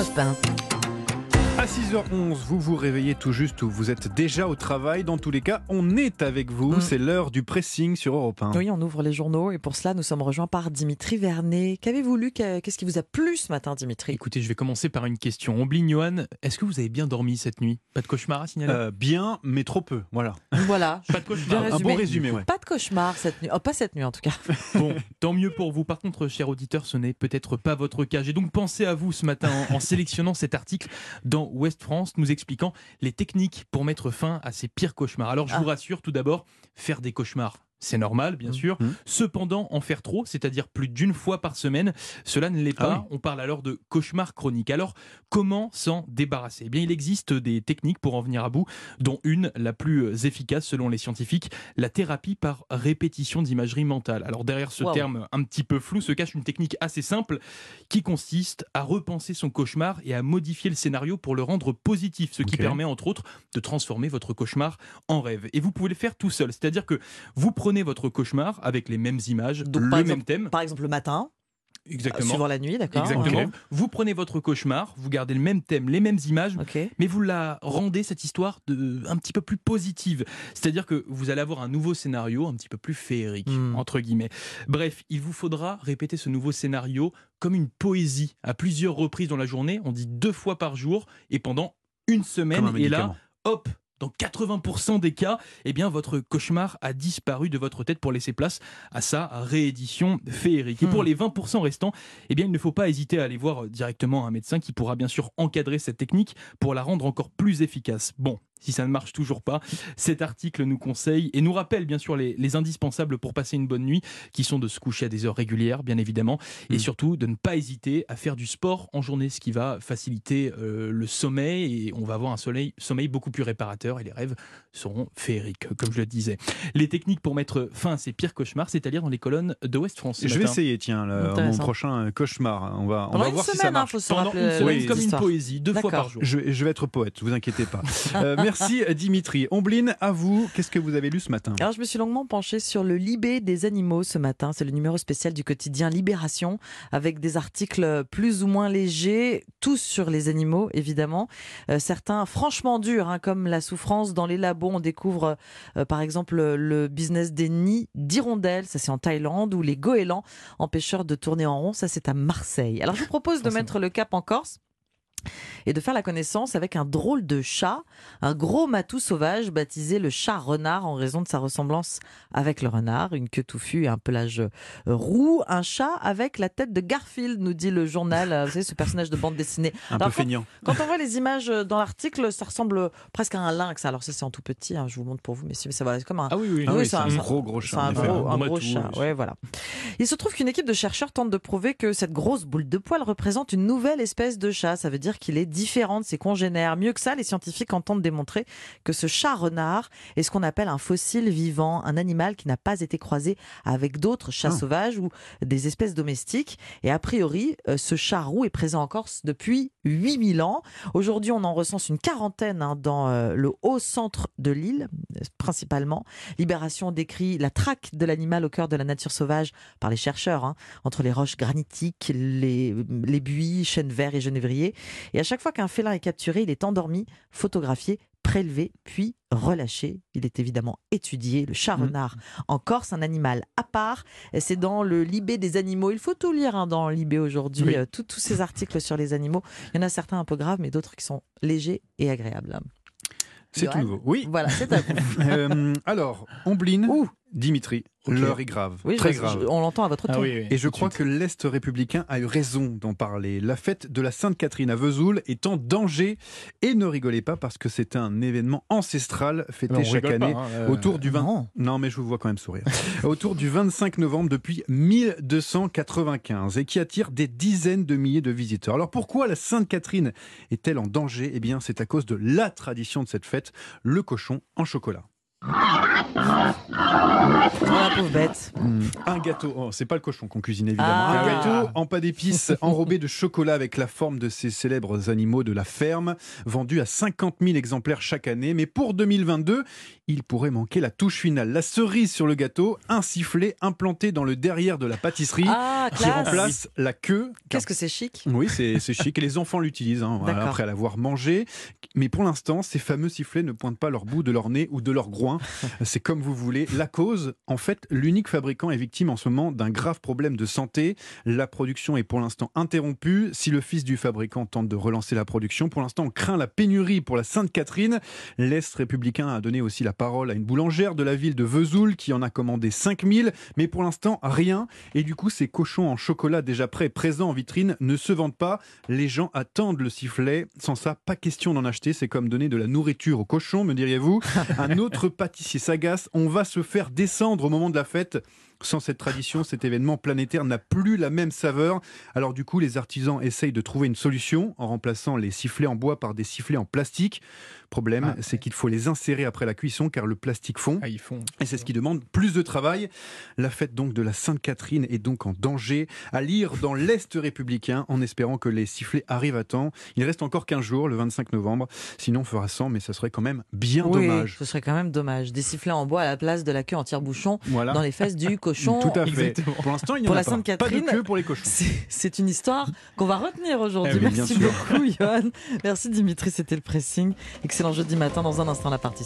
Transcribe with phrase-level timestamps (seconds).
[0.00, 0.59] Europe 1.
[1.60, 5.04] À 6h11, vous vous réveillez tout juste ou vous êtes déjà au travail.
[5.04, 6.76] Dans tous les cas, on est avec vous.
[6.76, 6.80] Mm.
[6.80, 8.52] C'est l'heure du pressing sur Europe 1.
[8.56, 11.76] Oui, on ouvre les journaux et pour cela, nous sommes rejoints par Dimitri Vernet.
[11.78, 12.30] Qu'avez-vous lu?
[12.32, 14.14] Qu'est-ce qui vous a plu ce matin, Dimitri?
[14.14, 15.60] Écoutez, je vais commencer par une question.
[15.60, 17.78] Ombline Johan, est-ce que vous avez bien dormi cette nuit?
[17.92, 18.72] Pas de cauchemar à signaler?
[18.72, 20.00] Euh, bien, mais trop peu.
[20.12, 20.32] Voilà.
[20.66, 21.02] Voilà.
[21.12, 21.64] Pas de cauchemar.
[21.64, 21.96] Un bon résumé.
[21.96, 22.44] résumé, ouais.
[22.44, 23.50] Pas de cauchemar cette nuit.
[23.52, 24.32] Oh, pas cette nuit en tout cas.
[24.76, 25.84] Bon, tant mieux pour vous.
[25.84, 28.22] Par contre, cher auditeur, ce n'est peut-être pas votre cas.
[28.22, 30.88] J'ai donc pensé à vous ce matin en, en sélectionnant cet article
[31.26, 35.30] dans Ouest France, nous expliquant les techniques pour mettre fin à ces pires cauchemars.
[35.30, 35.58] Alors, je Ah.
[35.58, 37.58] vous rassure, tout d'abord, faire des cauchemars.
[37.80, 38.76] C'est normal, bien sûr.
[38.80, 38.94] Mhm.
[39.06, 41.94] Cependant, en faire trop, c'est-à-dire plus d'une fois par semaine,
[42.24, 43.06] cela ne l'est Ah pas.
[43.10, 44.70] On parle alors de cauchemar chronique.
[44.70, 44.92] Alors,
[45.30, 46.64] comment s'en débarrasser?
[46.66, 48.66] Eh bien, il existe des techniques pour en venir à bout,
[48.98, 54.24] dont une, la plus efficace selon les scientifiques, la thérapie par répétition d'imagerie mentale.
[54.26, 54.92] Alors, derrière ce Wow.
[54.92, 57.38] terme un petit peu flou se cache une technique assez simple
[57.88, 62.32] qui consiste à repenser son cauchemar et à modifier le scénario pour le rendre positif,
[62.34, 63.22] ce qui permet entre autres
[63.54, 64.76] de transformer votre cauchemar
[65.08, 65.48] en rêve.
[65.54, 66.98] Et vous pouvez le faire tout seul, c'est-à-dire que
[67.36, 70.50] vous prenez votre cauchemar avec les mêmes images, Donc, le par même exemple, thème.
[70.50, 71.30] Par exemple, le matin,
[71.86, 72.28] Exactement.
[72.28, 73.50] suivant la nuit, d'accord Exactement.
[73.70, 76.78] Vous prenez votre cauchemar, vous gardez le même thème, les mêmes images, Ok.
[76.98, 80.24] mais vous la rendez cette histoire de, un petit peu plus positive.
[80.54, 83.74] C'est-à-dire que vous allez avoir un nouveau scénario un petit peu plus féerique, Hmm.
[83.76, 84.28] entre guillemets.
[84.68, 89.38] Bref, il vous faudra répéter ce nouveau scénario comme une poésie à plusieurs reprises dans
[89.38, 89.80] la journée.
[89.84, 91.74] On dit deux fois par jour et pendant
[92.08, 92.66] une semaine.
[92.66, 93.68] Un Et là, hop
[94.00, 98.32] dans 80% des cas, eh bien, votre cauchemar a disparu de votre tête pour laisser
[98.32, 98.58] place
[98.90, 100.82] à sa réédition féerique.
[100.82, 101.06] Et pour Hmm.
[101.06, 101.92] les 20% restants,
[102.28, 104.96] eh bien, il ne faut pas hésiter à aller voir directement un médecin qui pourra
[104.96, 108.12] bien sûr encadrer cette technique pour la rendre encore plus efficace.
[108.18, 109.60] Bon, si ça ne marche toujours pas,
[109.96, 113.66] cet article nous conseille et nous rappelle bien sûr les, les indispensables pour passer une
[113.66, 114.00] bonne nuit,
[114.32, 116.38] qui sont de se coucher à des heures régulières, bien évidemment,
[116.70, 116.78] et Mm.
[116.78, 120.52] surtout de ne pas hésiter à faire du sport en journée, ce qui va faciliter
[120.58, 124.12] euh, le sommeil et on va avoir un soleil, sommeil beaucoup plus réparateur et les
[124.12, 124.34] rêves
[124.72, 126.36] seront féeriques, comme je le disais.
[126.74, 129.54] Les techniques pour mettre fin à ces pires cauchemars, c'est à lire dans les colonnes
[129.62, 130.20] de West France.
[130.20, 132.78] ce Je vais essayer, tiens, le- mon prochain euh, cauchemar.
[132.80, 133.92] On va, on va voir si ça semaine, hein, marche.
[133.92, 136.22] faut se Pendant rappeler une semaine, oui, comme une poésie, deux fois par jour.
[136.24, 137.82] Je, vais- je vais être poète, vous inquiétez pas.
[138.16, 139.46] Euh, merci Dimitri.
[139.50, 142.26] Ombline, à vous, qu'est-ce que vous avez lu ce matin Alors, je me suis longuement
[142.26, 144.52] penchée sur le Libé des animaux ce matin.
[144.52, 146.58] C'est le numéro spécial du quotidien Libération,
[146.92, 151.28] avec des articles plus ou moins légers, tous sur les animaux, évidemment.
[151.70, 154.70] Euh, certains franchement durs, hein, comme la souffrance dans les labos.
[154.72, 155.36] On découvre,
[155.76, 158.66] euh, par exemple, le business des nids d'hirondelles.
[158.66, 160.22] Ça, c'est en Thaïlande, ou les goélands,
[160.58, 161.72] empêcheurs de tourner en rond.
[161.72, 162.82] Ça, c'est à Marseille.
[162.82, 163.60] Alors, je vous propose de Forcément.
[163.60, 164.58] mettre le cap en Corse
[165.66, 167.82] et de faire la connaissance avec un drôle de chat,
[168.22, 172.00] un gros matou sauvage baptisé le chat renard en raison de sa ressemblance
[172.32, 174.48] avec le renard, une queue touffue et un pelage euh,
[174.86, 178.64] roux, un chat avec la tête de Garfield, nous dit le journal, euh, vous savez,
[178.64, 179.72] ce personnage de bande dessinée.
[179.90, 180.44] Un Alors, peu feignant.
[180.64, 183.84] Quand on voit les images euh, dans l'article, ça ressemble presque à un lynx.
[183.84, 185.84] Alors ça c'est en tout petit, hein, je vous montre pour vous, mais c'est ça
[185.84, 186.64] va, c'est comme un, Ah oui, oui.
[186.68, 187.80] Ah oui, c'est un- gros gros chat.
[187.80, 188.90] un gros, un gros chat.
[188.96, 189.34] Ouais, voilà.
[189.98, 192.78] Il se trouve qu'une équipe de chercheurs tente de prouver que cette grosse boule de
[192.78, 194.76] poil représente une nouvelle espèce de chat.
[194.76, 196.76] Ça veut dire qu'il est différent de ses congénères.
[196.76, 198.44] Mieux que ça, les scientifiques entendent démontrer
[198.84, 202.56] que ce chat renard est ce qu'on appelle un fossile vivant, un animal qui n'a
[202.56, 204.56] pas été croisé avec d'autres chats Ah.
[204.56, 205.08] sauvages ou
[205.44, 206.58] des espèces domestiques.
[206.82, 210.62] Et a priori, euh, ce chat roux est présent en Corse depuis 8000 ans.
[210.94, 215.20] Aujourd'hui, on en recense une quarantaine hein, dans euh, le haut centre de l'île, euh,
[215.38, 216.04] principalement.
[216.38, 220.44] Libération décrit la traque de l'animal au cœur de la nature sauvage par les chercheurs,
[220.44, 220.54] hein,
[220.84, 224.74] entre les roches granitiques, les, les buis, chênes verts et genévriers.
[225.14, 230.00] Et à chaque fois qu'un félin est capturé, il est endormi, photographié, prélevé, puis relâché.
[230.14, 231.46] Il est évidemment étudié.
[231.46, 232.16] Le chat renard
[232.48, 234.04] en Corse, un animal à part.
[234.38, 235.90] C'est dans le Libé des animaux.
[235.90, 237.76] Il faut tout lire hein, dans Libé aujourd'hui, Oui.
[237.76, 239.42] euh, tous- ces articles sur les animaux.
[239.72, 242.60] Il y en a certains un peu graves, mais d'autres qui sont légers et agréables.
[243.52, 244.00] C'est tout nouveau.
[244.04, 244.28] Oui.
[244.30, 244.92] Voilà, c'est à vous.
[245.20, 247.08] Euh, alors, Ombline, Ouh.
[247.32, 248.80] Dimitri, l'heure est grave.
[248.84, 249.46] Oui, très je- grave.
[249.48, 250.06] on l'entend à votre.
[250.08, 253.40] Ah oui, oui, Et je crois que l'Est républicain a eu raison d'en parler.
[253.40, 256.18] La fête de la Sainte-Catherine à Vesoul est en danger.
[256.62, 260.46] Et ne rigolez pas parce que c'est un événement ancestral fêté chaque pas, année hein,
[260.52, 261.22] euh, autour du 20...
[261.22, 261.48] Non.
[261.56, 262.64] Non, mais je vous vois quand même sourire.
[263.04, 268.74] autour du 25 novembre depuis 1295 et qui attire des dizaines de milliers de visiteurs.
[268.74, 270.12] Alors pourquoi la Sainte-Catherine
[270.50, 271.30] est-elle en danger?
[271.34, 273.52] Eh bien, c'est à cause de la tradition de cette fête,
[273.82, 275.04] le cochon en chocolat.
[275.42, 275.52] Oh,
[276.72, 278.52] la pauvre bête.
[278.60, 278.82] Hmm.
[279.06, 280.88] Un gâteau, oh, c'est pas le cochon qu'on cuisine évidemment.
[280.92, 281.22] Ah.
[281.22, 285.42] Un gâteau en pâte d'épices enrobé de chocolat avec la forme de ces célèbres animaux
[285.42, 288.52] de la ferme, vendu à 50 000 exemplaires chaque année.
[288.52, 289.64] Mais pour 2022,
[290.08, 291.50] il pourrait manquer la touche finale.
[291.52, 295.88] La cerise sur le gâteau, un sifflet implanté dans le derrière de la pâtisserie Ah,
[295.92, 296.14] qui classe.
[296.28, 297.32] remplace la queue.
[297.48, 301.46] Qu'est-ce que c'est chic Oui, c'est chic et les enfants l'utilisent hein, après l'avoir mangé.
[301.94, 304.80] Mais pour l'instant, ces fameux sifflets ne pointent pas leur bout de leur nez ou
[304.80, 305.29] de leur groin.
[305.84, 306.66] C'est comme vous voulez.
[306.74, 310.46] La cause, en fait, l'unique fabricant est victime en ce moment d'un grave problème de
[310.46, 310.96] santé.
[311.24, 313.30] La production est pour l'instant interrompue.
[313.32, 316.46] Si le fils du fabricant tente de relancer la production, pour l'instant, on craint la
[316.46, 318.00] pénurie pour la Sainte-Catherine.
[318.38, 321.96] L'Est républicain a donné aussi la parole à une boulangère de la ville de Vesoul
[321.96, 323.32] qui en a commandé 5000.
[323.56, 324.66] Mais pour l'instant, rien.
[324.94, 328.36] Et du coup, ces cochons en chocolat déjà prêts, présents en vitrine, ne se vendent
[328.36, 328.60] pas.
[328.88, 330.46] Les gens attendent le sifflet.
[330.58, 331.92] Sans ça, pas question d'en acheter.
[331.92, 334.20] C'est comme donner de la nourriture aux cochons, me diriez-vous.
[334.58, 336.08] Un autre pâtissier s'agace.
[336.14, 338.16] On va se faire descendre au moment de la fête.
[338.62, 341.80] Sans cette tradition, cet événement planétaire n'a plus la même saveur.
[342.14, 345.74] Alors du coup, les artisans essayent de trouver une solution en remplaçant les sifflets en
[345.76, 347.22] bois par des sifflets en plastique.
[347.70, 350.80] Problème, Ah, c'est qu'il faut les insérer après la cuisson car le plastique fond.
[350.82, 351.20] Ah, ils font.
[351.40, 352.88] Et c'est ce qui demande plus de travail.
[353.38, 355.86] La fête donc de la Sainte-Catherine est donc en danger.
[356.12, 359.70] À lire dans l'Est républicain en espérant que les sifflets arrivent à temps.
[359.94, 361.68] Il reste encore 15 jours, le 25 novembre.
[361.96, 364.36] Sinon, on fera 100, mais ça serait quand même bien Oui, dommage.
[364.38, 365.32] ce serait quand même dommage.
[365.32, 367.72] Des sifflets en bois à la place de la queue en tire-bouchon Voilà.
[367.72, 369.10] dans les fesses du Tout à fait.
[369.10, 369.56] Exactement.
[369.56, 370.56] Pour l'instant, il n'y en a pas.
[370.56, 371.48] Pas de queue pour les cochons.
[371.88, 373.98] C'est une histoire qu'on va retenir aujourd'hui.
[374.00, 375.30] Eh oui, Merci beaucoup, Johan.
[375.64, 376.30] Merci, Dimitri.
[376.30, 377.14] C'était le pressing.
[377.44, 378.22] Excellent jeudi matin.
[378.22, 379.00] Dans un instant, la partition.